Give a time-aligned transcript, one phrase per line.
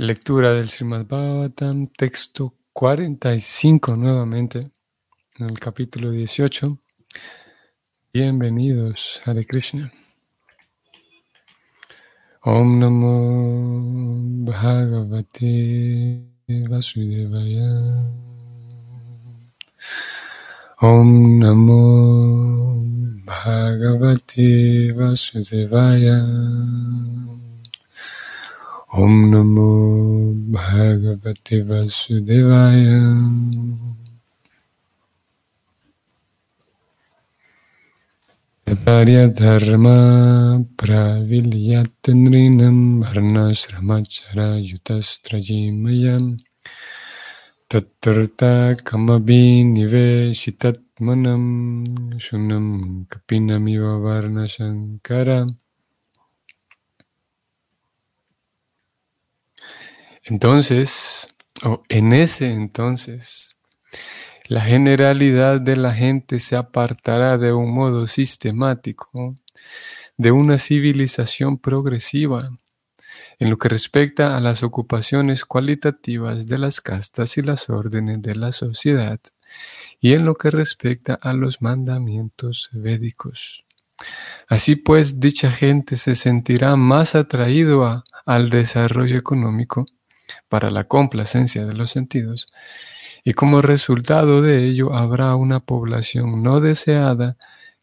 [0.00, 4.70] Lectura del Srimad Bhagavatam, texto 45 nuevamente,
[5.40, 6.78] en el capítulo 18.
[8.12, 9.92] Bienvenidos, Hare Krishna.
[12.42, 18.08] Om Namo Bhagavate Vasudevaya.
[20.80, 22.84] Om Namo
[23.26, 26.24] Bhagavate Vasudevaya.
[28.90, 33.04] Om Namo Bhagavate Vasudevaya.
[38.66, 46.38] Yatarya Dharma Pravilyatandrinam Varnasramachara Yutastrajimayam
[47.68, 51.44] Tattarta Kamabi Niveshitatmanam
[52.18, 54.46] Shunam Kapinamiva Varna
[60.28, 63.56] Entonces, o en ese entonces,
[64.46, 69.34] la generalidad de la gente se apartará de un modo sistemático
[70.18, 72.46] de una civilización progresiva
[73.38, 78.34] en lo que respecta a las ocupaciones cualitativas de las castas y las órdenes de
[78.34, 79.20] la sociedad
[79.98, 83.64] y en lo que respecta a los mandamientos védicos.
[84.46, 89.86] Así pues, dicha gente se sentirá más atraído al desarrollo económico
[90.48, 92.48] para la complacencia de los sentidos,
[93.24, 97.36] y como resultado de ello habrá una población no deseada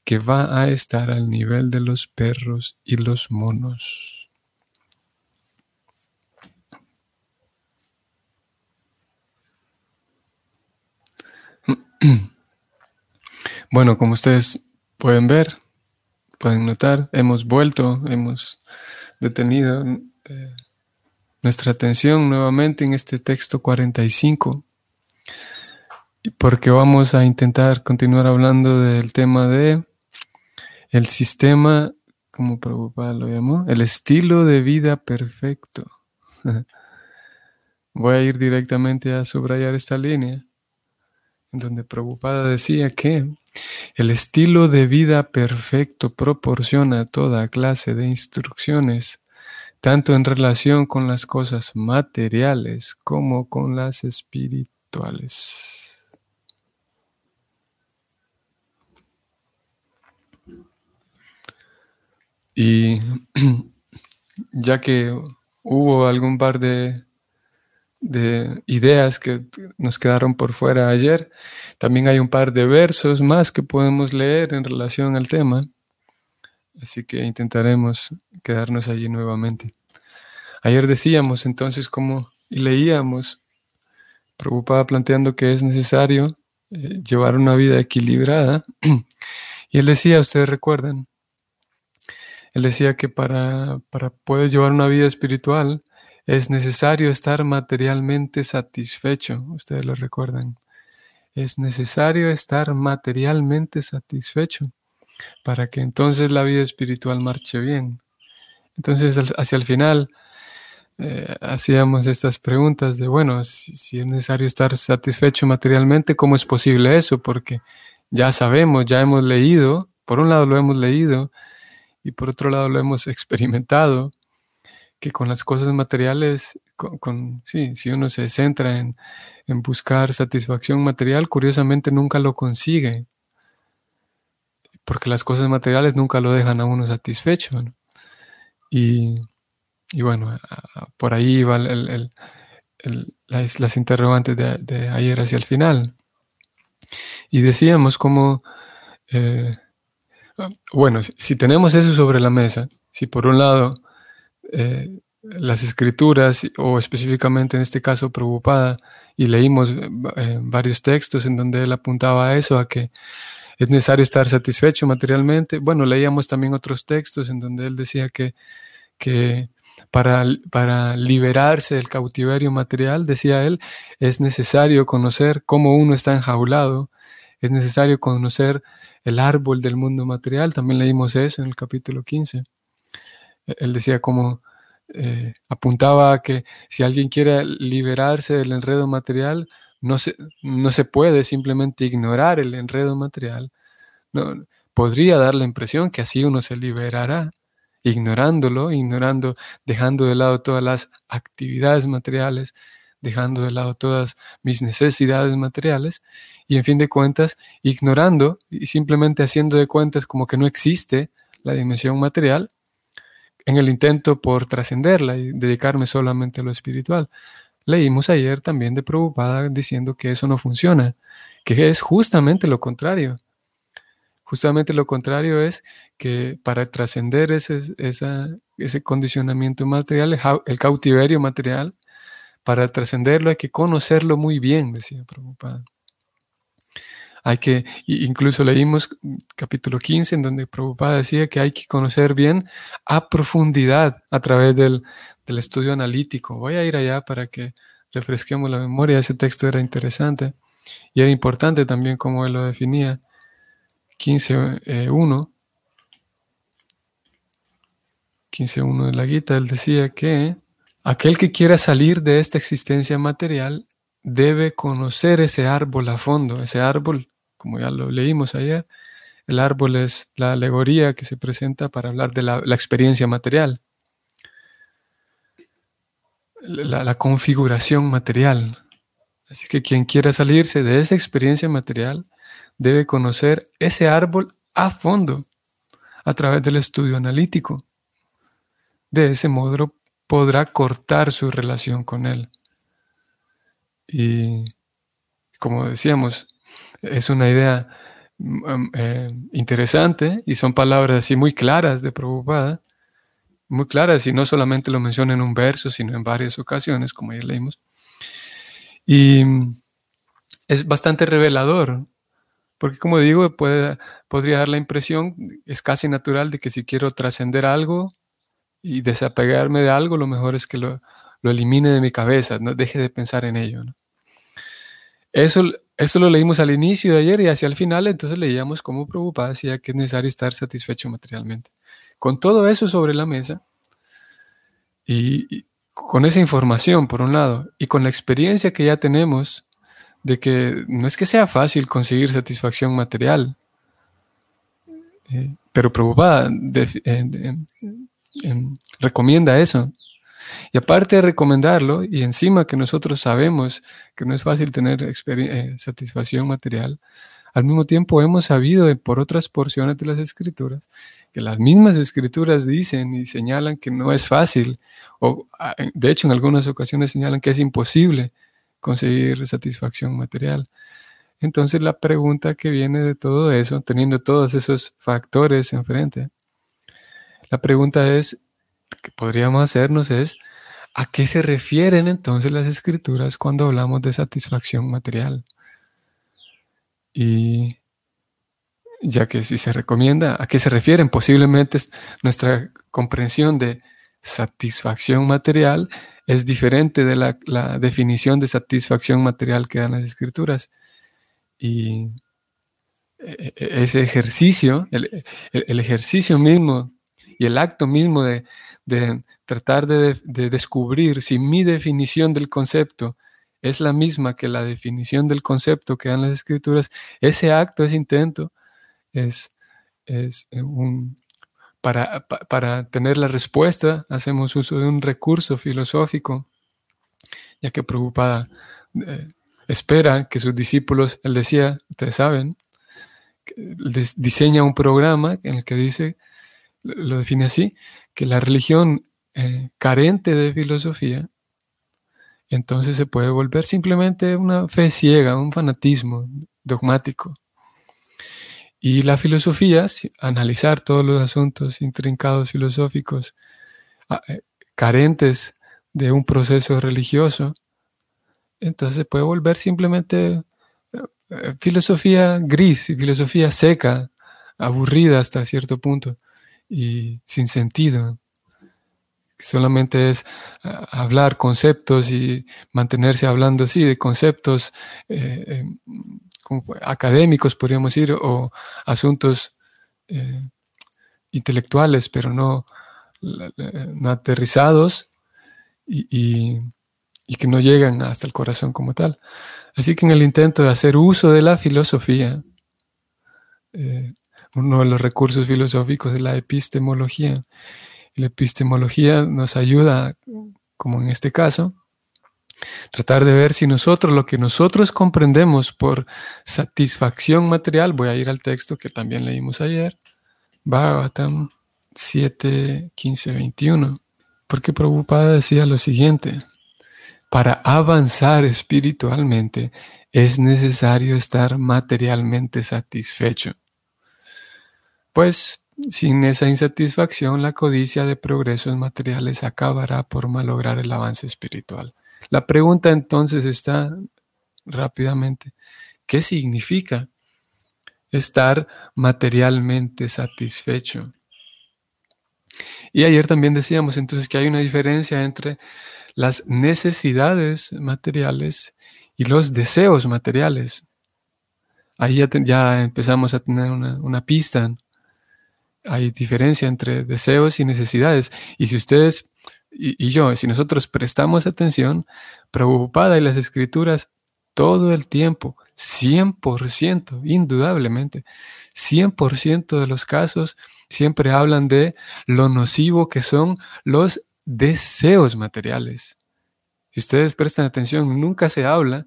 [0.04, 4.32] que va a estar al nivel de los perros y los monos.
[13.72, 14.66] Bueno, como ustedes
[14.98, 15.58] pueden ver,
[16.40, 18.64] pueden notar, hemos vuelto, hemos
[19.20, 19.84] detenido
[20.26, 20.55] eh,
[21.46, 24.66] nuestra atención nuevamente en este texto 45,
[26.40, 29.84] porque vamos a intentar continuar hablando del tema de
[30.90, 31.94] el sistema,
[32.32, 35.86] como Prabhupada lo llamó, el estilo de vida perfecto.
[37.94, 40.44] Voy a ir directamente a subrayar esta línea,
[41.52, 43.30] en donde Prabhupada decía que
[43.94, 49.22] el estilo de vida perfecto proporciona toda clase de instrucciones
[49.86, 56.04] tanto en relación con las cosas materiales como con las espirituales.
[62.56, 62.98] Y
[64.54, 65.16] ya que
[65.62, 67.04] hubo algún par de,
[68.00, 69.46] de, ideas que
[69.78, 71.30] nos quedaron por fuera ayer,
[71.78, 75.62] también hay un par de versos más que podemos leer en relación al tema.
[76.82, 78.14] Así que intentaremos
[78.44, 79.74] quedarnos allí nuevamente.
[80.62, 83.42] Ayer decíamos entonces como y leíamos,
[84.38, 86.38] preocupada planteando que es necesario
[86.72, 88.64] eh, llevar una vida equilibrada.
[89.70, 91.08] y él decía, ustedes recuerdan,
[92.54, 95.84] él decía que para, para poder llevar una vida espiritual
[96.26, 99.44] es necesario estar materialmente satisfecho.
[99.50, 100.58] Ustedes lo recuerdan.
[101.36, 104.72] Es necesario estar materialmente satisfecho
[105.44, 108.02] para que entonces la vida espiritual marche bien.
[108.78, 110.10] Entonces, hacia el final,
[110.98, 116.98] eh, hacíamos estas preguntas de, bueno, si, es necesario estar satisfecho materialmente, ¿cómo es posible
[116.98, 117.22] eso?
[117.22, 117.62] Porque
[118.12, 121.32] ya sabemos, ya hemos leído, por un lado lo hemos leído
[122.04, 124.14] y por otro lado lo hemos experimentado,
[125.00, 128.98] que con las cosas materiales, con, sí, si uno se centra en,
[129.48, 133.06] en buscar satisfacción material, curiosamente nunca lo consigue
[134.86, 137.58] porque las cosas materiales nunca lo dejan a uno satisfecho.
[138.70, 139.16] Y,
[140.02, 140.40] bueno,
[140.98, 141.58] por ahí va
[143.28, 145.96] las, interrogantes de, ayer hacia el final.
[147.32, 148.44] Y decíamos como,
[149.12, 149.52] eh,
[150.72, 153.74] bueno, si tenemos eso sobre la mesa, si por un lado
[154.52, 154.90] eh,
[155.24, 158.78] las escrituras, o específicamente en este caso preocupada,
[159.18, 159.72] y leímos
[160.18, 162.92] eh, varios textos en donde él apuntaba a eso, a que
[163.58, 165.60] es necesario estar satisfecho materialmente.
[165.60, 168.36] Bueno, leíamos también otros textos en donde él decía que,
[168.98, 169.50] que
[169.92, 173.60] para, para liberarse del cautiverio material, decía él,
[174.00, 176.90] es necesario conocer cómo uno está enjaulado,
[177.42, 178.64] es necesario conocer
[179.04, 180.54] el árbol del mundo material.
[180.54, 182.44] También leímos eso en el capítulo 15.
[183.48, 184.42] E, él decía como,
[184.94, 189.48] eh, apuntaba a que si alguien quiere liberarse del enredo material,
[189.86, 193.52] no se, no se puede simplemente ignorar el enredo material.
[194.14, 197.32] No, podría dar la impresión que así uno se liberará
[197.84, 199.36] ignorándolo, ignorando,
[199.66, 202.56] dejando de lado todas las actividades materiales,
[203.02, 206.04] dejando de lado todas mis necesidades materiales
[206.48, 211.12] y en fin de cuentas ignorando y simplemente haciendo de cuentas como que no existe
[211.44, 212.50] la dimensión material
[213.46, 217.08] en el intento por trascenderla y dedicarme solamente a lo espiritual.
[217.66, 220.96] Leímos ayer también de Prabhupada diciendo que eso no funciona,
[221.44, 223.18] que es justamente lo contrario.
[224.24, 225.64] Justamente lo contrario es
[225.98, 231.76] que para trascender ese, ese condicionamiento material, el cautiverio material,
[232.44, 235.64] para trascenderlo hay que conocerlo muy bien, decía Prabhupada.
[237.24, 238.88] Hay que, incluso leímos
[239.36, 242.48] capítulo 15 en donde Prabhupada decía que hay que conocer bien
[242.86, 244.84] a profundidad a través del,
[245.28, 246.38] estudio analítico.
[246.38, 247.54] Voy a ir allá para que
[247.92, 249.00] refresquemos la memoria.
[249.00, 250.34] Ese texto era interesante
[250.94, 253.00] y era importante también como él lo definía.
[254.00, 255.30] 15.1.
[258.32, 260.36] 15.1 eh, de la guita, él decía que
[260.84, 263.68] aquel que quiera salir de esta existencia material
[264.04, 267.10] debe conocer ese árbol a fondo, ese árbol
[267.46, 268.66] como ya lo leímos ayer,
[269.28, 273.62] el árbol es la alegoría que se presenta para hablar de la, experiencia material,
[276.48, 278.58] la, configuración material.
[279.30, 282.06] Así que quien quiera salirse de esa experiencia material
[282.58, 285.26] debe conocer ese árbol a fondo
[286.04, 287.66] a través del estudio analítico.
[288.92, 289.74] De ese modo
[290.08, 292.30] podrá cortar su relación con él.
[293.88, 294.46] Y
[295.40, 296.28] como decíamos,
[296.82, 297.68] es una idea
[298.18, 302.62] mm, eh, interesante y son palabras así muy claras de Prabhupada,
[303.48, 307.14] muy claras y no solamente lo menciona en un verso, sino en varias ocasiones, como
[307.14, 307.60] ya leímos.
[308.86, 309.56] Y mm,
[310.48, 311.86] es bastante revelador,
[312.58, 313.78] porque como digo, puede,
[314.08, 315.16] podría dar la impresión,
[315.46, 317.92] es casi natural, de que si quiero trascender algo
[318.62, 320.82] y desapegarme de algo, lo mejor es que lo,
[321.22, 323.64] lo elimine de mi cabeza, no deje de pensar en ello.
[325.12, 325.44] Eso
[325.78, 329.30] esto lo leímos al inicio de ayer y hacia el final, entonces leíamos cómo Prabhupada
[329.30, 331.52] decía que es necesario estar satisfecho materialmente.
[332.00, 333.42] Con todo eso sobre la mesa
[334.86, 335.46] y,
[335.76, 339.46] con esa información, por un lado, y con la experiencia que ya tenemos
[340.04, 343.36] de que no es que sea fácil conseguir satisfacción material,
[345.12, 346.30] eh, pero Prabhupada
[346.86, 347.38] eh,
[348.80, 349.72] recomienda eso.
[350.54, 353.62] Y aparte de recomendarlo, y encima que nosotros sabemos
[353.96, 356.80] que no es fácil tener eh, satisfacción material,
[357.34, 360.70] al mismo tiempo hemos sabido por otras porciones de las escrituras
[361.16, 364.60] que las mismas escrituras dicen y señalan que no es fácil,
[365.00, 368.12] o ah, de hecho en algunas ocasiones señalan que es imposible
[368.60, 370.50] conseguir satisfacción material.
[371.22, 376.10] Entonces la pregunta que viene de todo eso, teniendo todos esos factores enfrente,
[377.32, 378.20] la pregunta es,
[378.82, 380.18] que podríamos hacernos es,
[380.74, 385.24] ¿A qué se refieren entonces las escrituras cuando hablamos de satisfacción material?
[386.94, 387.56] Y
[388.82, 390.90] ya que si se recomienda, ¿a qué se refieren?
[390.90, 391.58] Posiblemente
[392.04, 393.62] nuestra comprensión de
[394.02, 395.70] satisfacción material
[396.08, 400.52] es diferente de la, definición de satisfacción material que dan las escrituras.
[401.38, 401.90] Y
[403.00, 406.72] e, e, ese ejercicio, el, ejercicio mismo
[407.20, 408.24] y el acto mismo de,
[408.66, 412.98] de tratar de, descubrir si mi definición del concepto
[413.42, 416.70] es la misma que la definición del concepto que dan las escrituras,
[417.02, 418.32] ese acto, ese intento,
[418.96, 419.36] es,
[419.86, 420.98] es eh, un,
[421.62, 426.28] para, para, tener la respuesta, hacemos uso de un recurso filosófico,
[427.42, 428.30] ya que preocupada
[428.88, 429.10] eh,
[429.48, 432.38] espera que sus discípulos, él decía, ustedes saben,
[433.98, 435.98] diseña un programa en el que dice,
[436.64, 437.52] lo define así,
[437.94, 438.84] que la religión
[439.14, 441.10] eh, carente de filosofía,
[442.30, 446.10] entonces se puede volver simplemente una fe ciega, un fanatismo
[446.44, 447.14] dogmático.
[448.60, 449.68] Y la filosofía,
[450.00, 453.16] analizar todos los asuntos intrincados filosóficos
[453.90, 454.22] ah, eh,
[454.56, 455.40] carentes
[455.74, 457.36] de un proceso religioso,
[458.40, 460.24] entonces puede volver simplemente
[461.10, 463.92] eh, filosofía gris, filosofía seca,
[464.38, 465.98] aburrida hasta cierto punto
[466.50, 468.00] y sin sentido.
[469.18, 470.06] Solamente es
[470.44, 474.54] ah, hablar conceptos y mantenerse hablando así de conceptos
[474.90, 475.44] eh,
[476.62, 478.32] académicos, podríamos decir, o
[478.66, 479.36] asuntos
[479.88, 480.22] eh,
[481.12, 482.46] intelectuales, pero no,
[483.86, 484.90] aterrizados
[485.66, 486.40] y,
[487.18, 488.98] que no llegan hasta el corazón como tal.
[489.56, 492.24] Así que en el intento de hacer uso de la filosofía,
[493.54, 493.94] eh,
[494.36, 497.24] uno de los recursos filosóficos es la epistemología.
[497.96, 499.94] la epistemología nos ayuda,
[500.58, 501.54] como en este caso,
[502.76, 505.86] tratar de ver si nosotros, lo que nosotros comprendemos por
[506.26, 509.80] satisfacción material, voy a ir al texto que también leímos ayer,
[510.44, 511.30] Bhagavatam
[511.74, 513.76] 7, 15, 21,
[514.28, 516.20] porque Prabhupada decía lo siguiente,
[517.10, 519.54] para avanzar espiritualmente
[519.94, 523.32] es necesario estar materialmente satisfecho.
[524.92, 531.74] Pues sin esa insatisfacción, la codicia de progresos materiales acabará por malograr el avance espiritual.
[532.10, 533.76] La pregunta entonces está
[534.46, 535.34] rápidamente,
[535.86, 536.88] ¿qué significa
[537.90, 540.92] estar materialmente satisfecho?
[542.74, 545.38] Y ayer también decíamos entonces que hay una diferencia entre
[545.96, 548.56] las necesidades materiales
[548.98, 550.68] y los deseos materiales.
[551.78, 554.56] Ahí ya, empezamos a tener una, una pista
[555.68, 558.12] hay diferencia entre deseos y necesidades.
[558.38, 559.10] Y si ustedes
[559.58, 561.86] y, yo, si nosotros prestamos atención,
[562.32, 563.92] preocupada y las escrituras
[564.34, 568.04] todo el tiempo, 100%, indudablemente,
[568.54, 570.38] 100% de los casos
[570.70, 576.00] siempre hablan de lo nocivo que son los deseos materiales.
[576.72, 578.86] Si ustedes prestan atención, nunca se habla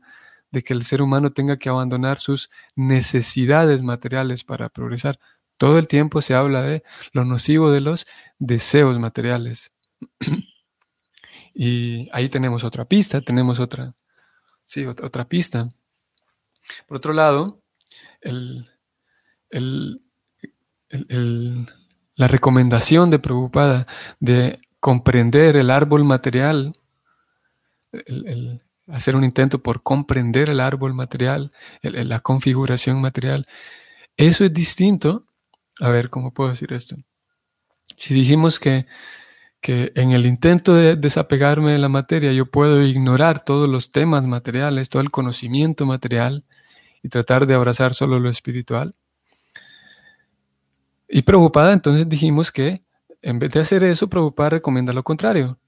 [0.51, 5.19] de que el ser humano tenga que abandonar sus necesidades materiales para progresar.
[5.57, 6.83] Todo el tiempo se habla de
[7.13, 8.07] lo nocivo de los
[8.39, 9.73] deseos materiales.
[11.61, 13.93] y ahí tenemos otra pista, tenemos otra,
[14.65, 15.69] sí, otra, pista.
[16.87, 17.61] Por otro lado,
[22.17, 23.89] la recomendación de Preocupada
[24.21, 26.77] de comprender el árbol material,
[28.87, 31.51] hacer un intento por comprender el árbol material,
[31.83, 33.49] la configuración material,
[34.17, 35.25] eso es distinto
[35.81, 36.97] a ver, ¿cómo puedo decir esto?
[37.97, 38.87] Si dijimos que,
[39.61, 44.27] que en el intento de desapegarme de la materia yo puedo ignorar todos los temas
[44.27, 46.45] materiales, todo el conocimiento material
[47.03, 48.95] y tratar de abrazar solo lo espiritual.
[51.09, 52.83] Y preocupada, entonces dijimos que
[53.23, 55.59] en vez de hacer eso, preocupada recomienda lo contrario.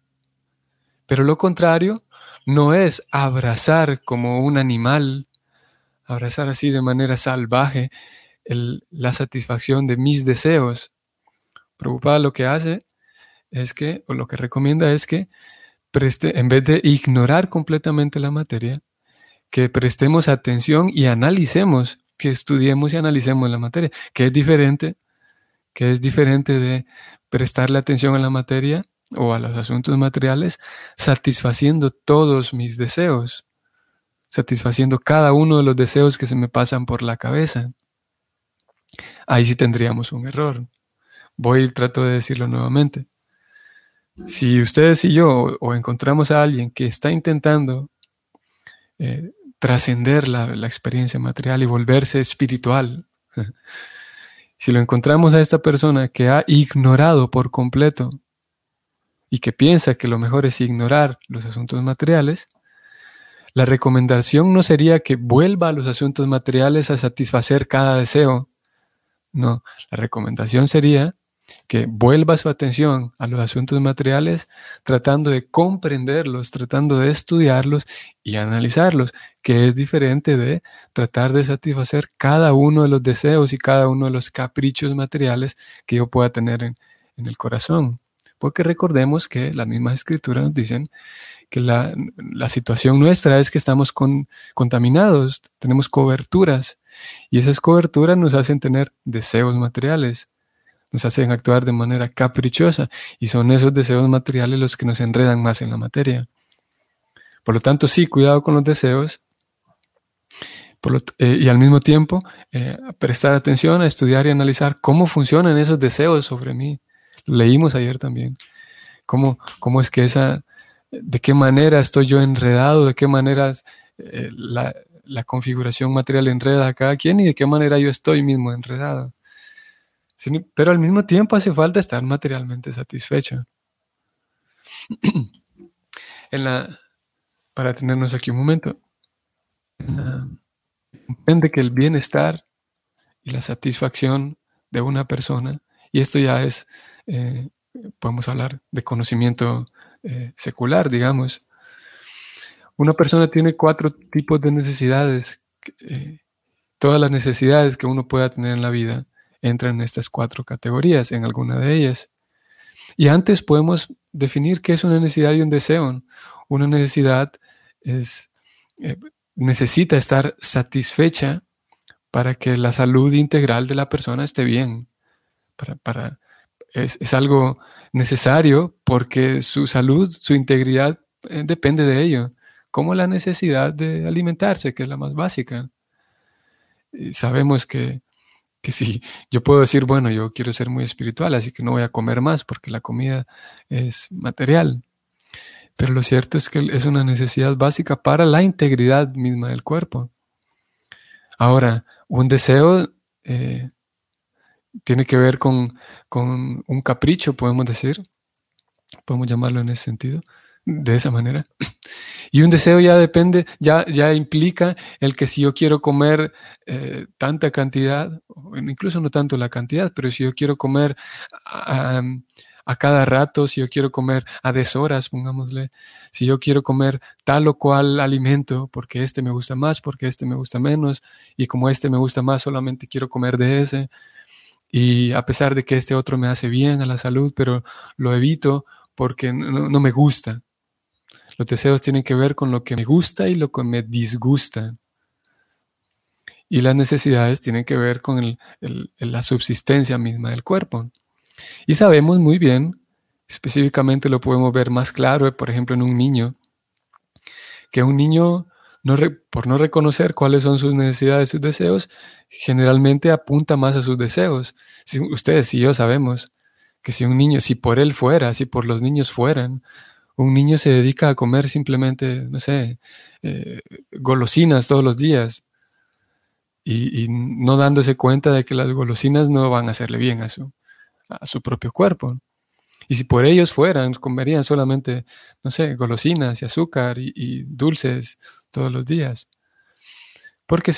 [1.06, 2.04] Pero lo contrario
[2.46, 5.26] no es abrazar como un animal,
[6.04, 7.90] abrazar así de manera salvaje
[8.44, 10.92] la satisfacción de mis deseos.
[11.76, 12.84] Preocupada lo que hace
[13.50, 15.28] es que, o lo que recomienda es que
[15.90, 18.80] preste, en vez de ignorar completamente la materia,
[19.50, 24.96] que prestemos atención y analicemos, que estudiemos y analicemos la materia, que es diferente,
[25.74, 26.86] que es diferente de
[27.28, 28.82] prestarle atención a la materia
[29.16, 30.58] o a los asuntos materiales,
[30.96, 33.46] satisfaciendo todos mis deseos,
[34.28, 37.72] satisfaciendo cada uno de los deseos que se me pasan por la cabeza
[39.26, 40.66] ahí sí tendríamos un error.
[41.36, 43.06] Voy y trato de decirlo nuevamente.
[44.26, 47.90] Si ustedes y yo o, encontramos a alguien que está intentando
[48.98, 53.06] eh, trascender la, la experiencia material y volverse espiritual,
[54.58, 58.10] si lo encontramos a esta persona que ha ignorado por completo
[59.30, 62.48] y que piensa que lo mejor es ignorar los asuntos materiales,
[63.54, 68.48] la recomendación no sería que vuelva a los asuntos materiales a satisfacer cada deseo,
[69.32, 71.16] no, la recomendación sería
[71.66, 74.48] que vuelva su atención a los asuntos materiales
[74.84, 77.86] tratando de comprenderlos, tratando de estudiarlos
[78.22, 83.58] y analizarlos, que es diferente de tratar de satisfacer cada uno de los deseos y
[83.58, 86.76] cada uno de los caprichos materiales que yo pueda tener en,
[87.16, 88.00] el corazón.
[88.38, 90.90] Porque recordemos que las mismas escrituras nos dicen
[91.50, 91.94] que la,
[92.48, 93.92] situación nuestra es que estamos
[94.54, 96.78] contaminados, tenemos coberturas
[97.28, 100.29] y esas coberturas nos hacen tener deseos materiales,
[100.92, 105.42] nos hacen actuar de manera caprichosa y son esos deseos materiales los que nos enredan
[105.42, 106.26] más en la materia.
[107.44, 109.20] Por lo tanto, sí, cuidado con los deseos
[111.18, 115.78] eh, y al mismo tiempo eh, prestar atención a estudiar y analizar cómo funcionan esos
[115.78, 116.80] deseos sobre mí.
[117.26, 118.36] Lo leímos ayer también.
[119.06, 120.42] Cómo, cómo es que esa,
[120.90, 123.52] de qué manera estoy yo enredado, de qué manera
[123.98, 128.22] eh, la, la configuración material enreda a cada quien y de qué manera yo estoy
[128.22, 129.12] mismo enredado.
[130.54, 133.38] Pero al mismo tiempo hace falta estar materialmente satisfecho.
[136.30, 136.78] en la,
[137.54, 138.78] para tenernos aquí un momento,
[141.06, 142.44] comprende que el bienestar
[143.22, 144.38] y la satisfacción
[144.70, 145.60] de una persona,
[145.92, 146.66] y esto ya es,
[147.06, 147.48] eh,
[147.98, 149.66] podemos hablar de conocimiento
[150.02, 151.46] eh, secular, digamos,
[152.76, 155.44] una persona tiene cuatro tipos de necesidades.
[155.80, 156.20] Eh,
[156.78, 159.06] todas las necesidades que uno pueda tener en la vida
[159.42, 162.10] entran en estas cuatro categorías, en alguna de ellas.
[162.96, 166.02] Y antes podemos definir qué es una necesidad y un deseo.
[166.48, 167.32] Una necesidad
[167.80, 168.32] es,
[168.78, 168.96] eh,
[169.34, 171.42] necesita estar satisfecha
[172.10, 174.88] para que la salud integral de la persona esté bien.
[175.82, 176.18] Para,
[176.72, 177.58] es, algo
[177.92, 182.32] necesario porque su salud, su integridad eh, depende de ello,
[182.70, 185.68] como la necesidad de alimentarse, que es la más básica.
[187.12, 188.00] sabemos que,
[188.60, 191.82] que si yo puedo decir, bueno, yo quiero ser muy espiritual, así que no voy
[191.82, 193.26] a comer más porque la comida
[193.68, 194.82] es material.
[195.76, 200.10] Pero lo cierto es que es una necesidad básica para la integridad misma del cuerpo.
[201.38, 202.92] Ahora, un deseo
[203.24, 203.70] eh,
[204.84, 205.72] tiene que ver con,
[206.10, 208.02] un capricho, podemos decir,
[209.06, 210.20] podemos llamarlo en ese sentido,
[210.78, 211.44] de esa manera.
[212.32, 216.32] Y un deseo ya depende, ya, ya implica el que si yo quiero comer
[216.66, 218.22] eh, tanta cantidad,
[218.56, 220.96] incluso no tanto la cantidad, pero si yo quiero comer
[221.44, 225.70] a cada rato, si yo quiero comer a deshoras, pongámosle,
[226.12, 230.24] si yo quiero comer tal o cual alimento, porque este me gusta más, porque este
[230.24, 231.02] me gusta menos,
[231.36, 233.90] y como este me gusta más, solamente quiero comer de ese,
[234.70, 237.64] y a pesar de que este otro me hace bien a la salud, pero
[237.96, 240.42] lo evito porque no, me gusta.
[241.40, 244.76] Los deseos tienen que ver con lo que me gusta y lo que me disgusta.
[246.50, 250.90] Y las necesidades tienen que ver con la subsistencia misma del cuerpo.
[251.66, 252.78] Y sabemos muy bien,
[253.26, 256.34] específicamente lo podemos ver más claro, por ejemplo, en un niño,
[257.72, 258.46] que un niño,
[259.30, 261.88] por no reconocer cuáles son sus necesidades, sus deseos,
[262.28, 264.56] generalmente apunta más a sus deseos.
[264.84, 266.34] Si, ustedes y yo sabemos
[266.82, 269.62] que si un niño, si por él fuera, si por los niños fueran,
[270.24, 272.78] un niño se dedica a comer simplemente, no sé,
[273.22, 273.60] eh,
[273.92, 275.48] golosinas todos los días
[276.64, 280.28] y, y, no dándose cuenta de que las golosinas no van a hacerle bien a
[280.28, 280.52] su,
[281.08, 282.18] a su propio cuerpo.
[282.88, 285.04] Y si por ellos fueran, comerían solamente,
[285.42, 288.18] no sé, golosinas y azúcar y, dulces
[288.50, 289.30] todos los días.
[290.46, 290.72] Porque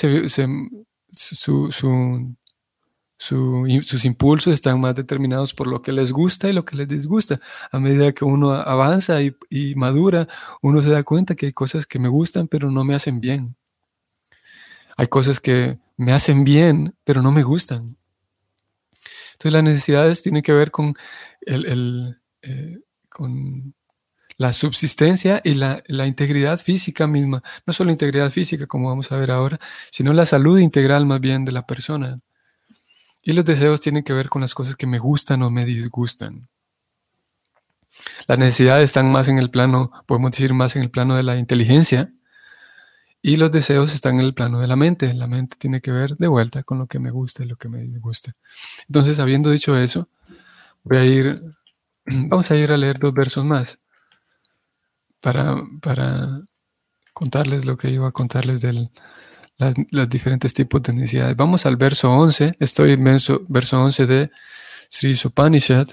[3.17, 7.39] sus impulsos están más determinados por lo que les gusta y lo que les disgusta.
[7.71, 10.27] A medida que uno avanza y, madura,
[10.61, 13.55] uno se da cuenta que hay cosas que me gustan pero no me hacen bien.
[14.97, 17.97] Hay cosas que me hacen bien pero no me gustan.
[19.33, 20.93] Entonces las necesidades tienen que ver con,
[21.45, 23.73] eh, con
[24.37, 27.43] la subsistencia y la, integridad física misma.
[27.65, 29.59] No solo integridad física, como vamos a ver ahora,
[29.91, 32.19] sino la salud integral más bien de la persona.
[33.23, 36.49] Y los deseos tienen que ver con las cosas que me gustan o me disgustan.
[38.27, 41.37] Las necesidades están más en el plano, podemos decir, más en el plano de la
[41.37, 42.11] inteligencia,
[43.21, 45.13] y los deseos están en el plano de la mente.
[45.13, 47.69] La mente tiene que ver de vuelta con lo que me gusta y lo que
[47.69, 48.33] me disgusta.
[48.87, 50.09] Entonces, habiendo dicho eso,
[50.83, 51.41] voy a ir,
[52.05, 53.79] vamos a ir a leer dos versos más
[55.21, 56.41] para, para
[57.13, 58.61] contarles lo que iba a contarles
[59.57, 61.35] los diferentes tipos de necesidades.
[61.35, 62.55] Vamos al verso 11.
[62.59, 64.31] Estoy en verso, verso 11 de
[64.89, 65.87] Sri Sopanishad.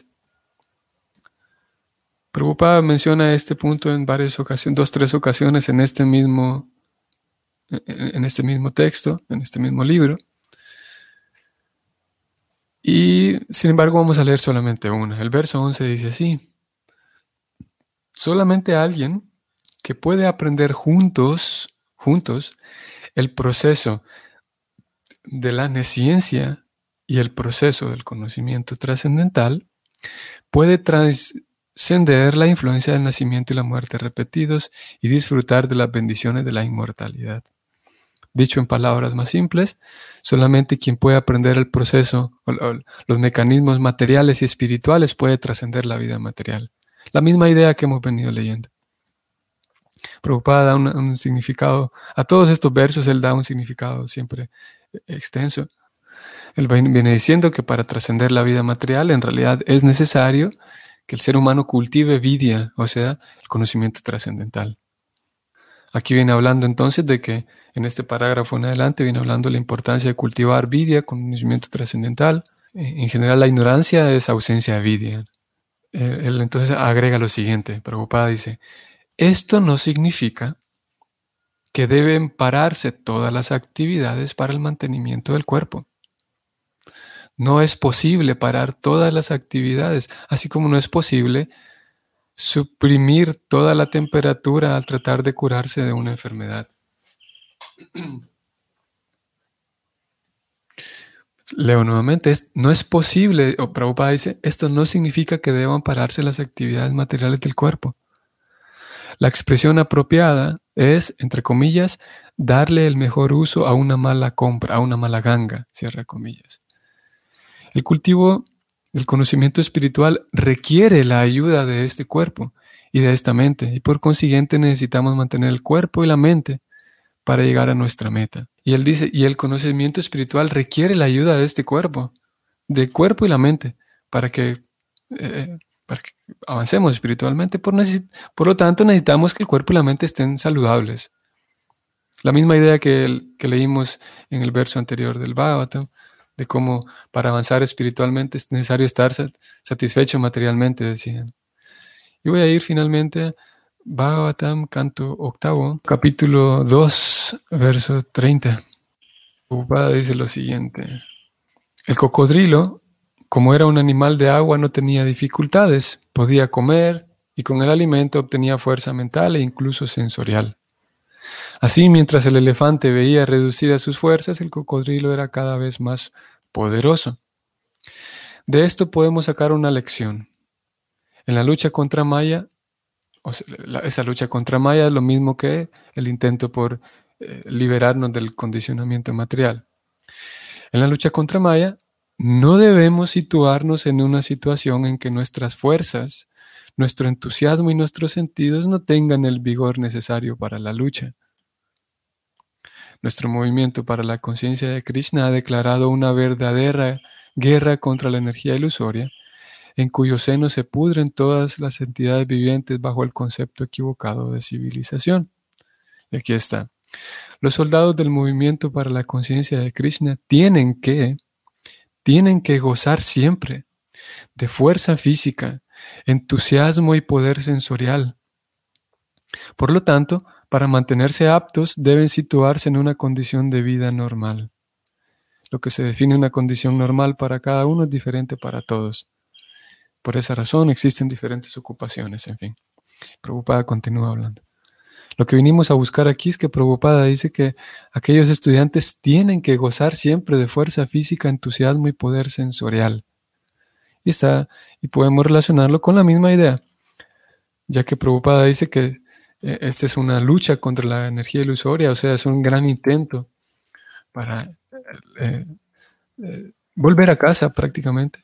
[2.30, 6.70] Prabhupada menciona este punto en varias ocasiones, dos, tres ocasiones en este mismo
[7.86, 10.16] en este mismo texto, en este mismo libro.
[12.82, 15.20] Y sin embargo vamos a leer solamente una.
[15.20, 16.54] El verso 11 dice así,
[18.12, 19.30] solamente alguien
[19.82, 22.56] que puede aprender juntos, juntos,
[23.14, 24.02] el proceso
[25.24, 26.64] de la nesciencia
[27.06, 29.66] y el proceso del conocimiento trascendental,
[30.50, 34.70] puede trascender la influencia del nacimiento y la muerte repetidos
[35.00, 37.42] y disfrutar de las bendiciones de la inmortalidad.
[38.32, 39.78] Dicho en palabras más simples,
[40.22, 42.32] solamente quien puede aprender el proceso,
[43.06, 46.70] los mecanismos materiales y espirituales puede trascender la vida material.
[47.12, 48.68] La misma idea que hemos venido leyendo.
[50.22, 54.50] Prabhupada da un, significado, a todos estos versos él da un significado siempre
[55.06, 55.68] extenso.
[56.54, 60.50] Él viene diciendo que para trascender la vida material en realidad es necesario
[61.06, 64.78] que el ser humano cultive vidya, o sea, el conocimiento trascendental.
[65.92, 69.58] Aquí viene hablando entonces de que en este parágrafo en adelante viene hablando de la
[69.58, 72.44] importancia de cultivar vidya, conocimiento trascendental.
[72.74, 75.24] En general la ignorancia es ausencia de vidya.
[75.92, 78.60] Él entonces agrega lo siguiente, Prabhupada dice,
[79.20, 80.56] esto no significa
[81.74, 85.86] que deben pararse todas las actividades para el mantenimiento del cuerpo.
[87.36, 91.50] No es posible parar todas las actividades, así como no es posible
[92.34, 96.66] suprimir toda la temperatura al tratar de curarse de una enfermedad.
[101.58, 106.40] Leo nuevamente, no es posible, o Prabhupada dice, esto no significa que deban pararse las
[106.40, 107.94] actividades materiales del cuerpo.
[109.20, 111.98] La expresión apropiada es, entre comillas,
[112.38, 116.62] darle el mejor uso a una mala compra, a una mala ganga, cierra comillas.
[117.74, 118.46] El cultivo
[118.94, 122.54] del conocimiento espiritual requiere la ayuda de este cuerpo
[122.92, 126.60] y de esta mente, y por consiguiente necesitamos mantener el cuerpo y la mente
[127.22, 128.48] para llegar a nuestra meta.
[128.64, 132.14] Y él dice, y el conocimiento espiritual requiere la ayuda de este cuerpo,
[132.68, 133.76] del cuerpo y la mente,
[134.08, 134.62] para que,
[135.10, 135.58] eh,
[136.46, 137.58] avancemos espiritualmente.
[137.58, 137.74] Por,
[138.34, 141.12] por, lo tanto, necesitamos que el cuerpo y la mente estén saludables.
[142.22, 145.88] La misma idea que, que leímos en el verso anterior del Bhagavatam,
[146.36, 149.12] de cómo para avanzar espiritualmente es necesario estar
[149.62, 151.34] satisfecho materialmente, decían.
[152.22, 153.34] Y voy a ir finalmente
[153.84, 158.62] Bhagavatam, canto octavo, capítulo 2, verso 30.
[159.48, 161.02] Prabhupada dice lo siguiente.
[161.86, 162.79] El cocodrilo,
[163.30, 166.00] como era un animal de agua, no tenía dificultades.
[166.12, 170.56] Podía comer y con el alimento obtenía fuerza mental e incluso sensorial.
[171.60, 176.12] Así, mientras el elefante veía reducidas sus fuerzas, el cocodrilo era cada vez más
[176.50, 177.18] poderoso.
[178.46, 180.28] De esto podemos sacar una lección.
[181.24, 182.48] En la lucha contra Maya,
[183.84, 186.80] esa lucha contra Maya es lo mismo que el intento por
[187.20, 189.68] eh, liberarnos del condicionamiento material.
[190.72, 191.76] En la lucha contra Maya,
[192.22, 196.28] no debemos situarnos en una situación en que nuestras fuerzas,
[196.76, 201.14] nuestro entusiasmo y nuestros sentidos no tengan el vigor necesario para la lucha.
[203.00, 207.00] Nuestro movimiento para la conciencia de Krishna ha declarado una verdadera
[207.36, 209.10] guerra contra la energía ilusoria
[209.76, 215.30] en cuyo seno se pudren todas las entidades vivientes bajo el concepto equivocado de civilización.
[216.10, 216.68] Y aquí está.
[217.40, 221.16] Los soldados del movimiento para la conciencia de Krishna tienen que,
[222.10, 223.66] tienen que gozar siempre
[224.34, 225.62] de fuerza física,
[226.06, 228.18] entusiasmo y poder sensorial.
[229.54, 234.50] Por lo tanto, para mantenerse aptos deben situarse en una condición de vida normal.
[235.52, 239.08] Lo que se define una condición normal para cada uno es diferente para todos.
[240.02, 242.56] Por esa razón existen diferentes ocupaciones, en fin.
[243.20, 244.42] Prabhupada continúa hablando.
[245.20, 247.54] Lo que vinimos a buscar aquí es que Prabhupada dice que
[247.92, 253.04] aquellos estudiantes tienen que gozar siempre de fuerza física, entusiasmo y poder sensorial.
[254.02, 254.48] Y, está,
[254.80, 256.62] y podemos relacionarlo con la misma idea,
[257.66, 259.02] ya que Prabhupada dice que
[259.42, 263.28] eh, esta es una lucha contra la energía ilusoria, o sea, es un gran intento
[264.12, 264.48] para
[265.20, 265.44] eh,
[266.22, 268.20] eh, volver a casa prácticamente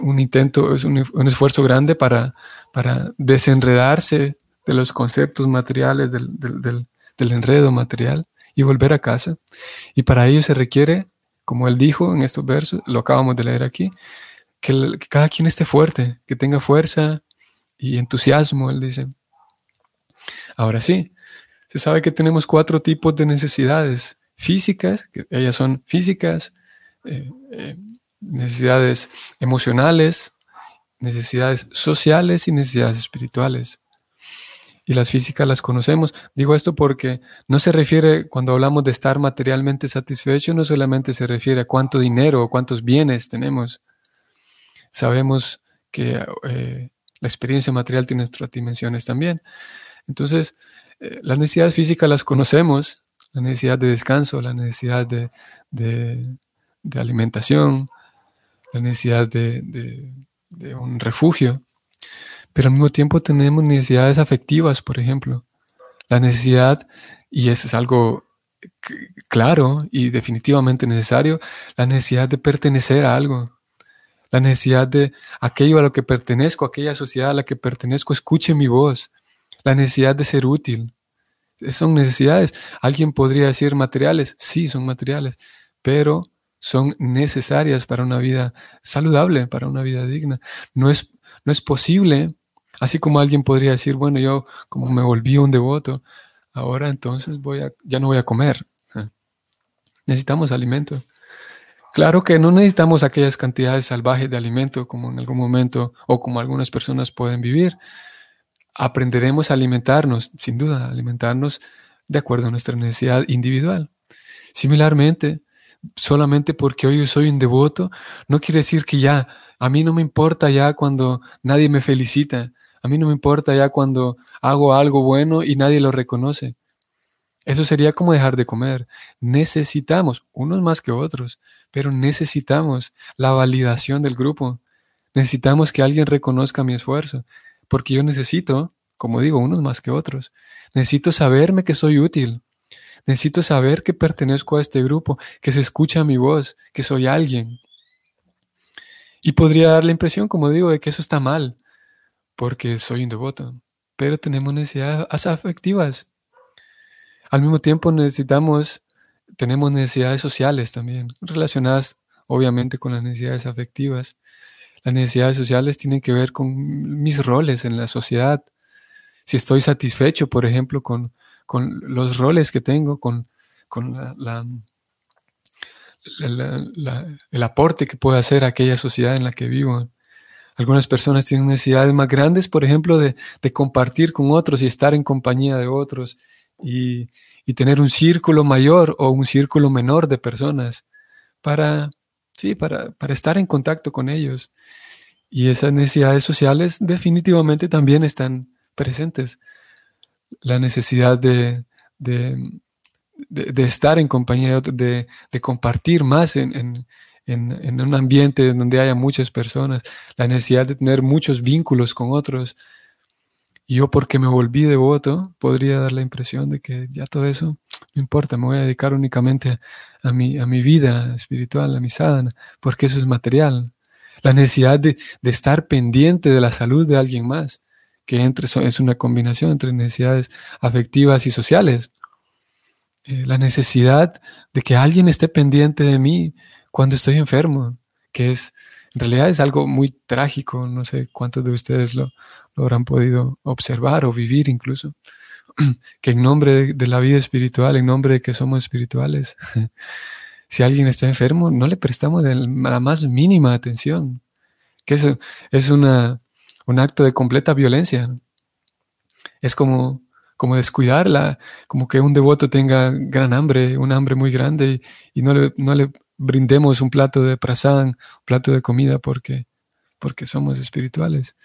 [0.00, 0.96] un intento, es un,
[1.28, 2.32] esfuerzo grande para,
[2.72, 4.38] para, desenredarse
[4.68, 9.38] de los conceptos materiales, del, enredo material y volver a casa.
[9.94, 11.06] Y para ello se requiere,
[11.46, 13.90] como él dijo en estos versos, lo acabamos de leer aquí,
[14.60, 17.22] que, cada quien esté fuerte, que tenga fuerza
[17.78, 19.06] y entusiasmo, él dice.
[20.54, 21.14] Ahora sí,
[21.70, 26.52] se sabe que tenemos cuatro tipos de necesidades físicas, que ellas son físicas,
[27.06, 27.76] eh, eh,
[28.20, 29.08] necesidades
[29.40, 30.34] emocionales,
[30.98, 33.80] necesidades sociales y necesidades espirituales.
[34.88, 36.14] Y las físicas las conocemos.
[36.34, 41.26] Digo esto porque no se refiere, cuando hablamos de estar materialmente satisfecho, no solamente se
[41.26, 43.82] refiere a cuánto dinero o cuántos bienes tenemos.
[44.90, 46.88] Sabemos que eh,
[47.20, 49.42] la experiencia material tiene otras dimensiones también.
[50.06, 50.56] Entonces,
[51.00, 55.30] eh, las necesidades físicas las conocemos, la necesidad de descanso, la necesidad de,
[55.70, 57.88] de alimentación,
[58.72, 60.14] la necesidad de,
[60.78, 61.62] un refugio,
[62.52, 65.44] pero al mismo tiempo tenemos necesidades afectivas, por ejemplo.
[66.08, 66.86] La necesidad,
[67.30, 68.24] y eso es algo
[69.28, 71.40] claro y definitivamente necesario,
[71.76, 73.52] la necesidad de pertenecer a algo.
[74.30, 78.54] La necesidad de aquello a lo que pertenezco, aquella sociedad a la que pertenezco, escuche
[78.54, 79.12] mi voz.
[79.64, 80.92] La necesidad de ser útil.
[81.70, 82.54] Son necesidades.
[82.80, 84.36] Alguien podría decir materiales.
[84.38, 85.38] Sí, son materiales.
[85.82, 86.24] Pero
[86.58, 90.40] son necesarias para una vida saludable, para una vida digna.
[90.74, 92.34] No es, no es posible,
[92.80, 96.02] así como alguien podría decir, bueno, yo como me volví un devoto,
[96.52, 98.66] ahora entonces voy a, ya no voy a comer.
[100.06, 101.02] Necesitamos alimento.
[101.92, 106.40] Claro que no necesitamos aquellas cantidades salvajes de alimento como en algún momento o como
[106.40, 107.76] algunas personas pueden vivir.
[108.74, 111.60] Aprenderemos a alimentarnos, sin duda, alimentarnos
[112.06, 113.90] de acuerdo a nuestra necesidad individual.
[114.54, 115.42] Similarmente,
[115.94, 117.90] solamente porque hoy soy un devoto,
[118.28, 122.52] no quiere decir que ya, a mí no me importa ya cuando nadie me felicita,
[122.82, 126.54] a mí no me importa ya cuando hago algo bueno y nadie lo reconoce.
[127.44, 128.86] Eso sería como dejar de comer.
[129.20, 134.60] Necesitamos, unos más que otros, pero necesitamos la validación del grupo.
[135.14, 137.24] Necesitamos que alguien reconozca mi esfuerzo,
[137.66, 140.32] porque yo necesito, como digo, unos más que otros.
[140.74, 142.42] Necesito saberme que soy útil.
[143.06, 147.60] Necesito saber que pertenezco a este grupo, que se escucha mi voz, que soy alguien.
[149.22, 151.56] Y podría dar la impresión, como digo, de que eso está mal,
[152.38, 153.52] porque soy un devoto.
[153.96, 156.06] Pero tenemos necesidades afectivas.
[157.32, 158.82] Al mismo tiempo necesitamos,
[159.36, 161.98] tenemos necesidades sociales también, relacionadas
[162.28, 164.18] obviamente con las necesidades afectivas.
[164.84, 168.44] Las necesidades sociales tienen que ver con mis roles en la sociedad.
[169.24, 171.12] Si estoy satisfecho, por ejemplo, con,
[171.82, 173.26] los roles que tengo, con,
[177.32, 179.88] el aporte que puedo hacer a aquella sociedad en la que vivo.
[180.58, 183.14] Algunas personas tienen necesidades más grandes, por ejemplo, de,
[183.52, 186.18] compartir con otros y estar en compañía de otros
[186.60, 187.06] y,
[187.54, 190.86] tener un círculo mayor o un círculo menor de personas
[191.40, 191.90] para,
[192.32, 194.52] sí, para, para estar en contacto con ellos.
[195.30, 199.38] Y esas necesidades sociales definitivamente también están presentes.
[200.40, 201.64] La necesidad de,
[201.98, 202.50] de,
[203.64, 206.84] estar en compañía, de, de compartir más en,
[207.34, 209.82] un ambiente donde haya muchas personas,
[210.16, 212.56] la necesidad de tener muchos vínculos con otros.
[213.66, 217.58] Yo porque me volví devoto, podría dar la impresión de que ya todo eso
[217.94, 219.58] no importa, me voy a dedicar únicamente
[220.02, 223.72] a mi, a mi vida espiritual, a mi sadhana, porque eso es material
[224.22, 227.62] la necesidad de, estar pendiente de la salud de alguien más,
[228.04, 231.92] que entre, es una combinación entre necesidades afectivas y sociales.
[233.04, 234.20] Eh, la necesidad
[234.52, 236.34] de que alguien esté pendiente de mí
[236.78, 237.76] cuando estoy enfermo,
[238.12, 238.54] que es,
[238.94, 242.12] en realidad es algo muy trágico, no sé cuántos de ustedes lo,
[242.54, 244.92] habrán podido observar o vivir incluso,
[246.00, 249.36] que en nombre de la vida espiritual, en nombre de que somos espirituales,
[250.48, 254.20] si alguien está enfermo, no le prestamos la más mínima atención,
[254.84, 255.18] que eso
[255.50, 256.20] es una,
[256.64, 258.16] un acto de completa violencia.
[259.42, 260.00] Es como,
[260.36, 264.80] como descuidarla, como que un devoto tenga gran hambre, un hambre muy grande,
[265.12, 269.46] y, no, le, no, le, brindemos un plato de prasadam, un plato de comida, porque,
[269.98, 271.36] porque somos espirituales.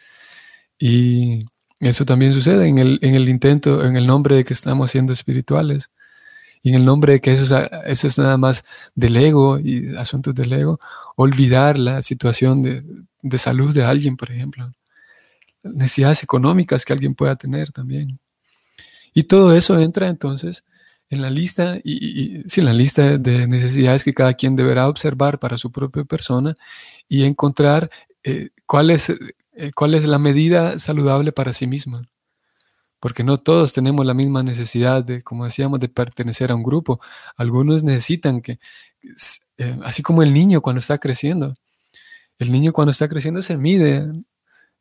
[0.78, 1.46] Y
[1.80, 5.14] eso también sucede en el, en el intento, en el nombre de que estamos siendo
[5.14, 5.92] espirituales
[6.62, 9.96] y en el nombre de que eso es, eso es nada más del ego y
[9.98, 10.80] asuntos del ego,
[11.16, 12.84] olvidar la situación de,
[13.22, 14.74] de salud de alguien, por ejemplo,
[15.64, 18.20] necesidades económicas que alguien pueda tener también.
[19.14, 20.66] Y todo eso entra entonces
[21.14, 25.72] en la lista, y, la lista de necesidades que cada quien deberá observar para su
[25.72, 26.56] propia persona
[27.08, 27.90] y encontrar
[28.24, 32.08] eh, cuál, es, eh, cuál es la medida saludable para sí misma.
[33.00, 37.00] Porque no todos tenemos la misma necesidad de, como decíamos, de pertenecer a un grupo.
[37.38, 38.60] Algunos necesitan que,
[39.58, 41.56] eh, así como el niño cuando está creciendo,
[42.40, 44.08] el niño cuando está creciendo se mide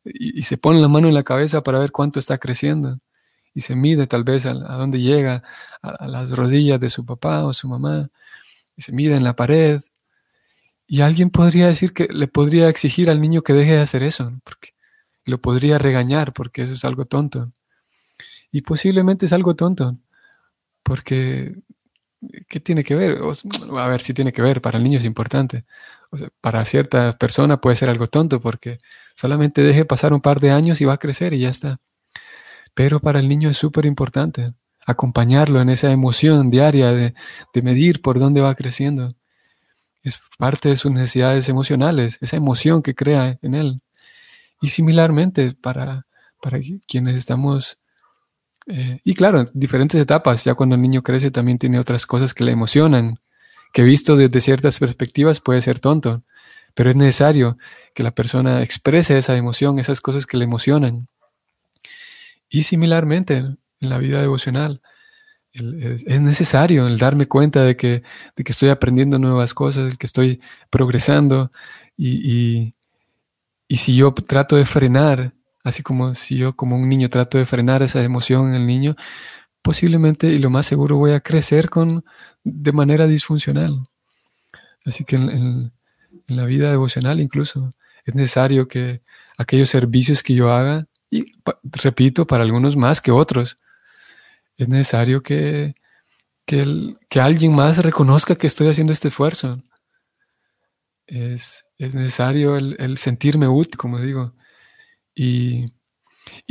[0.05, 2.99] y, se pone la mano en la cabeza para ver cuánto está creciendo
[3.53, 5.43] y se mide tal vez a, dónde llega,
[5.81, 8.09] a, las rodillas de su papá o su mamá,
[8.75, 9.81] y se mide en la pared.
[10.87, 14.33] Y alguien podría decir que le podría exigir al niño que deje de hacer eso,
[14.43, 14.69] porque
[15.25, 17.51] lo podría regañar porque eso es algo tonto.
[18.51, 19.97] Y posiblemente es algo tonto,
[20.83, 21.55] porque
[22.47, 23.19] ¿qué tiene que ver?
[23.79, 25.65] a ver si tiene que ver, para el niño es importante.
[26.41, 28.79] para cierta persona puede ser algo tonto porque
[29.15, 31.79] solamente deje pasar un par de años y va a crecer y ya está.
[32.73, 34.53] Pero para el niño es súper importante
[34.85, 37.13] acompañarlo en esa emoción diaria de,
[37.53, 39.15] de, medir por dónde va creciendo.
[40.03, 43.81] Es parte de sus necesidades emocionales, esa emoción que crea en él.
[44.61, 46.07] Y similarmente para,
[46.41, 47.79] para quienes estamos
[48.67, 52.33] eh, y claro, en diferentes etapas, ya cuando el niño crece también tiene otras cosas
[52.33, 53.19] que le emocionan,
[53.73, 56.23] que visto desde ciertas perspectivas puede ser tonto,
[56.73, 57.57] pero es necesario
[57.93, 61.07] que la persona exprese esa emoción, esas cosas que le emocionan.
[62.53, 64.81] Y similarmente en la vida devocional,
[65.51, 68.03] es necesario el darme cuenta de que,
[68.35, 71.51] de que estoy aprendiendo nuevas cosas, que estoy progresando
[71.97, 72.73] y,
[73.67, 77.45] y si yo trato de frenar Así como si yo como un niño trato de
[77.45, 78.95] frenar esa emoción en el niño,
[79.61, 82.05] posiblemente y lo más seguro voy a crecer con,
[82.43, 83.87] de manera disfuncional.
[84.85, 85.73] Así que en,
[86.27, 87.73] la vida devocional incluso
[88.05, 89.01] es necesario que
[89.37, 91.31] aquellos servicios que yo haga, y
[91.63, 93.57] repito, para algunos más que otros,
[94.57, 95.75] es necesario que,
[96.45, 99.61] que, alguien más reconozca que estoy haciendo este esfuerzo.
[101.05, 104.33] Es, necesario el, sentirme útil, como digo.
[105.13, 105.65] Y,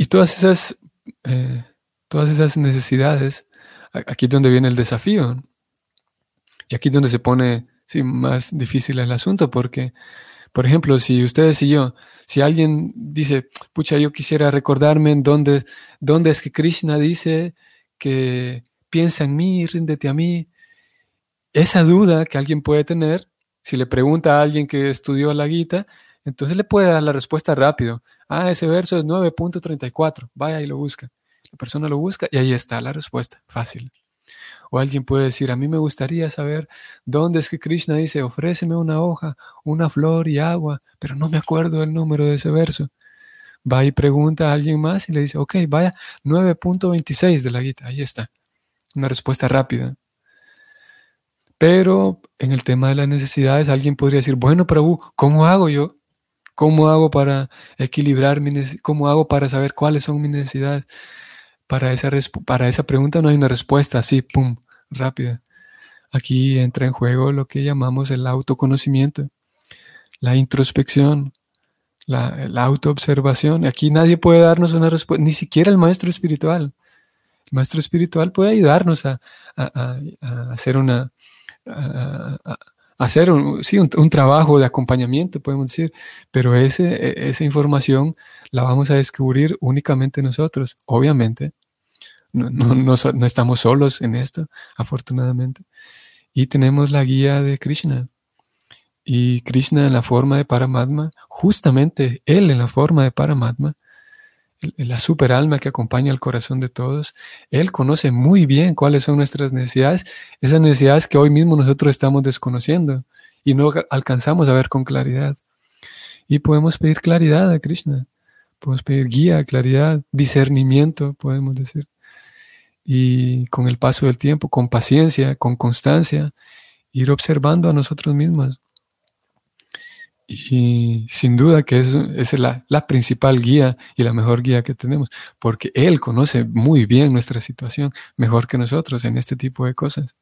[0.09, 0.79] todas, esas,
[1.25, 1.65] eh,
[2.07, 3.45] todas esas necesidades,
[3.91, 5.43] aquí es donde viene el desafío.
[6.69, 9.93] Y aquí es donde se pone sí, más difícil el asunto porque,
[10.53, 11.95] por ejemplo, si ustedes y yo,
[12.27, 15.65] si alguien dice, pucha, yo quisiera recordarme en dónde,
[15.99, 17.55] dónde es que Krishna dice
[17.97, 20.47] que piensa en mí, ríndete a mí,
[21.53, 23.27] esa duda que alguien puede tener,
[23.63, 25.87] si le pregunta a alguien que estudió la Gita,
[26.23, 28.03] entonces le puede dar la respuesta rápido.
[28.29, 31.09] Ah, ese verso es 9.34, vaya y lo busca.
[31.51, 33.91] La persona lo busca y ahí está la respuesta, fácil.
[34.75, 36.67] O alguien puede decir, a mí me gustaría saber
[37.05, 41.37] dónde es que Krishna dice, ofréceme una hoja, una flor y agua, pero no me
[41.37, 42.89] acuerdo el número de ese verso.
[43.71, 47.85] Va y pregunta a alguien más y le dice, ok, vaya, 9.26 de la Gita,
[47.85, 48.31] ahí está.
[48.95, 49.93] Una respuesta rápida.
[51.59, 55.97] Pero en el tema de las necesidades, alguien podría decir, bueno, Prabhu, ¿cómo hago yo?
[56.55, 60.85] ¿Cómo hago para equilibrar mi ¿Cómo hago para saber cuáles son mis necesidades?
[61.67, 62.09] Para esa,
[62.45, 64.57] para esa pregunta no hay una respuesta así, pum,
[64.93, 65.41] rápida.
[66.11, 69.29] Aquí entra en juego lo que llamamos el autoconocimiento,
[70.19, 71.33] la introspección,
[72.05, 73.65] la, autoobservación.
[73.65, 76.73] Aquí nadie puede darnos una respuesta, ni siquiera el maestro espiritual.
[77.51, 79.19] El maestro espiritual puede ayudarnos a
[80.51, 81.11] hacer una,
[82.97, 85.93] hacer un, sí, un, trabajo de acompañamiento, podemos decir,
[86.31, 88.15] pero e, esa información
[88.51, 91.51] la vamos a descubrir únicamente nosotros, obviamente.
[92.33, 95.63] No, no, no, estamos solos en esto, afortunadamente.
[96.33, 98.09] Y tenemos la guía de Krishna.
[99.05, 103.75] Y Krishna en la forma de Paramatma, justamente él en la forma de Paramatma,
[104.77, 107.15] la super alma que acompaña al corazón de todos,
[107.51, 110.05] Él conoce muy bien cuáles son nuestras necesidades,
[110.41, 113.03] esas necesidades que hoy mismo nosotros estamos desconociendo
[113.43, 115.35] y no alcanzamos a ver con claridad.
[116.27, 118.07] Y podemos pedir claridad a Krishna,
[118.59, 121.87] podemos pedir guía, claridad, discernimiento, podemos decir.
[122.85, 126.31] Y con el paso del tiempo, con paciencia, con constancia,
[126.91, 128.61] ir observando a nosotros mismos
[130.27, 134.73] y sin duda que es, es la, la, principal guía y la mejor guía que
[134.73, 139.73] tenemos, porque Él conoce muy bien nuestra situación, mejor que nosotros en este tipo de
[139.75, 140.15] cosas.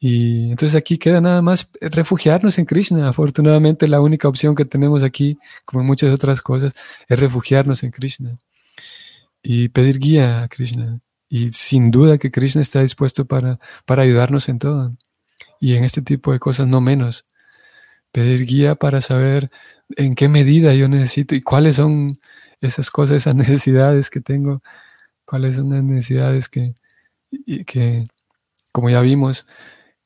[0.00, 3.08] Y entonces aquí queda nada más refugiarnos en Krishna.
[3.08, 6.74] Afortunadamente la única opción que tenemos aquí, como en muchas otras cosas,
[7.08, 8.38] es refugiarnos en Krishna
[9.42, 11.00] y pedir guía a Krishna.
[11.34, 14.94] Y sin duda que Krishna está dispuesto para, para ayudarnos en todo.
[15.58, 17.26] Y en este tipo de cosas no menos
[18.12, 19.50] pedir guía para saber
[19.96, 22.20] en qué medida yo necesito y cuáles son
[22.60, 24.62] esas cosas, esas necesidades que tengo,
[25.24, 26.76] cuáles son las necesidades que,
[27.66, 28.06] que
[28.70, 29.48] como ya vimos,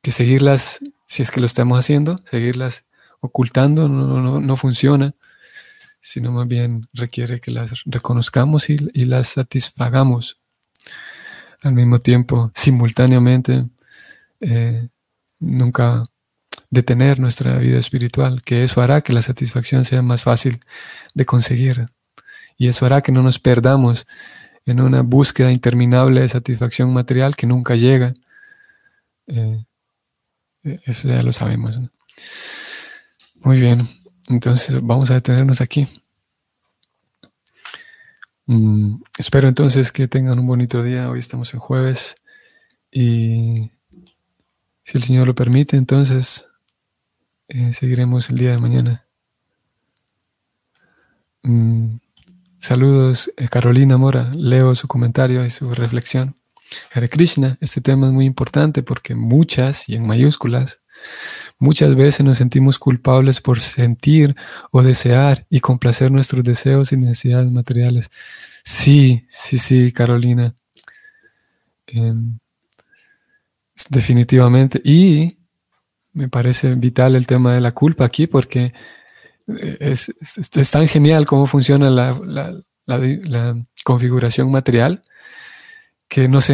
[0.00, 2.86] que seguirlas, si es que lo estamos haciendo, seguirlas
[3.20, 5.14] ocultando no, no, funciona,
[6.00, 10.40] sino más bien requiere que las reconozcamos y, y las satisfagamos
[11.62, 13.66] al mismo tiempo, simultáneamente.
[14.40, 14.88] Eh,
[15.40, 16.04] nunca
[16.70, 20.60] detener nuestra vida espiritual, que eso hará que la satisfacción sea más fácil
[21.14, 21.88] de conseguir.
[22.56, 24.06] Y eso hará que no nos perdamos
[24.66, 28.14] en una búsqueda interminable de satisfacción material que nunca llega.
[29.26, 29.64] Eh,
[30.84, 31.78] eso ya lo sabemos.
[33.40, 33.86] Muy bien,
[34.28, 35.86] entonces vamos a detenernos aquí.
[38.48, 41.10] Mm, espero entonces que tengan un bonito día.
[41.10, 42.16] Hoy estamos en jueves
[42.90, 43.70] y
[44.82, 46.46] si el Señor lo permite, entonces
[47.48, 49.06] eh, seguiremos el día de mañana.
[51.42, 51.96] Mm,
[52.58, 54.32] saludos, eh, Carolina Mora.
[54.34, 56.34] Leo su comentario y su reflexión.
[56.94, 60.80] Hare Krishna, este tema es muy importante porque muchas, y en mayúsculas,
[61.58, 64.36] muchas veces nos sentimos culpables por sentir
[64.70, 68.10] o desear y complacer nuestros deseos y necesidades materiales.
[68.64, 70.54] Sí, sí, sí, Carolina.
[71.86, 72.38] Em,
[73.90, 74.80] definitivamente.
[74.84, 75.38] Y
[76.12, 78.72] me parece vital el tema de la culpa aquí porque
[79.46, 82.62] eh, es, tan genial cómo funciona la,
[83.84, 85.02] configuración material
[86.08, 86.50] que nos,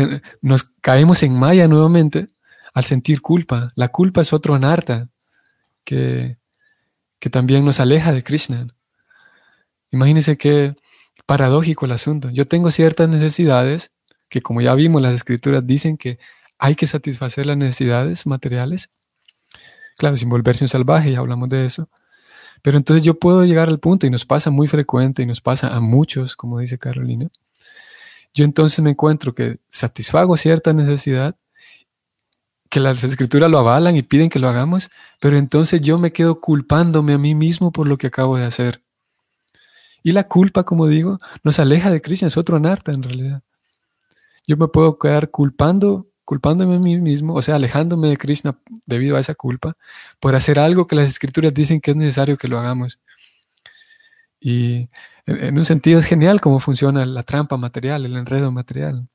[0.80, 2.28] caemos en Maya nuevamente
[2.74, 3.68] al sentir culpa.
[3.76, 5.08] La culpa es otro anarta
[5.84, 6.36] que,
[7.18, 8.66] que también nos aleja de Krishna.
[9.90, 10.74] Imagínense qué
[11.24, 12.30] paradójico el asunto.
[12.30, 13.92] Yo tengo ciertas necesidades
[14.28, 16.18] que como ya vimos las escrituras dicen que
[16.58, 18.90] hay que satisfacer las necesidades materiales
[19.96, 21.88] Claro, sin volverse un salvaje, ya hablamos de eso.
[22.62, 25.68] Pero entonces yo puedo llegar al punto, y nos pasa muy frecuente, y nos pasa
[25.74, 27.28] a muchos, como dice Carolina,
[28.34, 31.36] yo entonces me encuentro que satisfago cierta necesidad,
[32.74, 36.40] que las escrituras lo avalan y piden que lo hagamos, pero entonces yo me quedo
[36.40, 38.82] culpándome a mí mismo por lo que acabo de hacer.
[40.02, 43.42] Y la culpa, como digo, nos aleja de Cristo, es otro anarta en realidad.
[44.44, 49.16] Yo me puedo quedar culpando culpándome a mí mismo, o sea, alejándome de Krishna debido
[49.16, 49.76] a esa culpa,
[50.18, 52.98] por hacer algo que las escrituras dicen que es necesario que lo hagamos.
[54.40, 54.88] Y
[55.26, 59.06] en un sentido es genial cómo funciona la trampa material, el enredo material.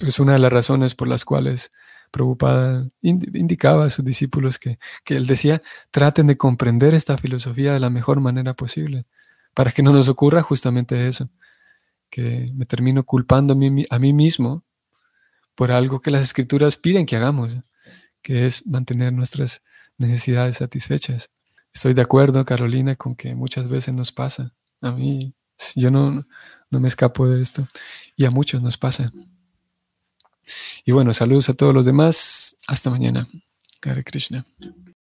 [0.00, 1.72] Es, una de las razones por las cuales
[2.10, 5.60] Prabhupada indicaba a sus discípulos que, que él decía,
[5.90, 9.04] traten de comprender esta filosofía de la mejor manera posible,
[9.54, 11.28] para que no nos ocurra justamente eso,
[12.10, 14.64] que me termino culpando a mí, a mí mismo
[15.54, 17.56] por algo que las escrituras piden que hagamos,
[18.22, 19.62] que es mantener nuestras
[19.98, 21.30] necesidades satisfechas.
[21.72, 24.52] Estoy de acuerdo, Carolina, con que muchas veces nos pasa.
[24.80, 25.34] A mí,
[25.74, 26.26] yo no,
[26.70, 27.66] no me escapo de esto.
[28.16, 29.12] Y a muchos nos pasa.
[30.84, 32.58] Y bueno, saludos a todos los demás.
[32.66, 33.28] Hasta mañana.
[33.82, 34.44] Hare Krishna.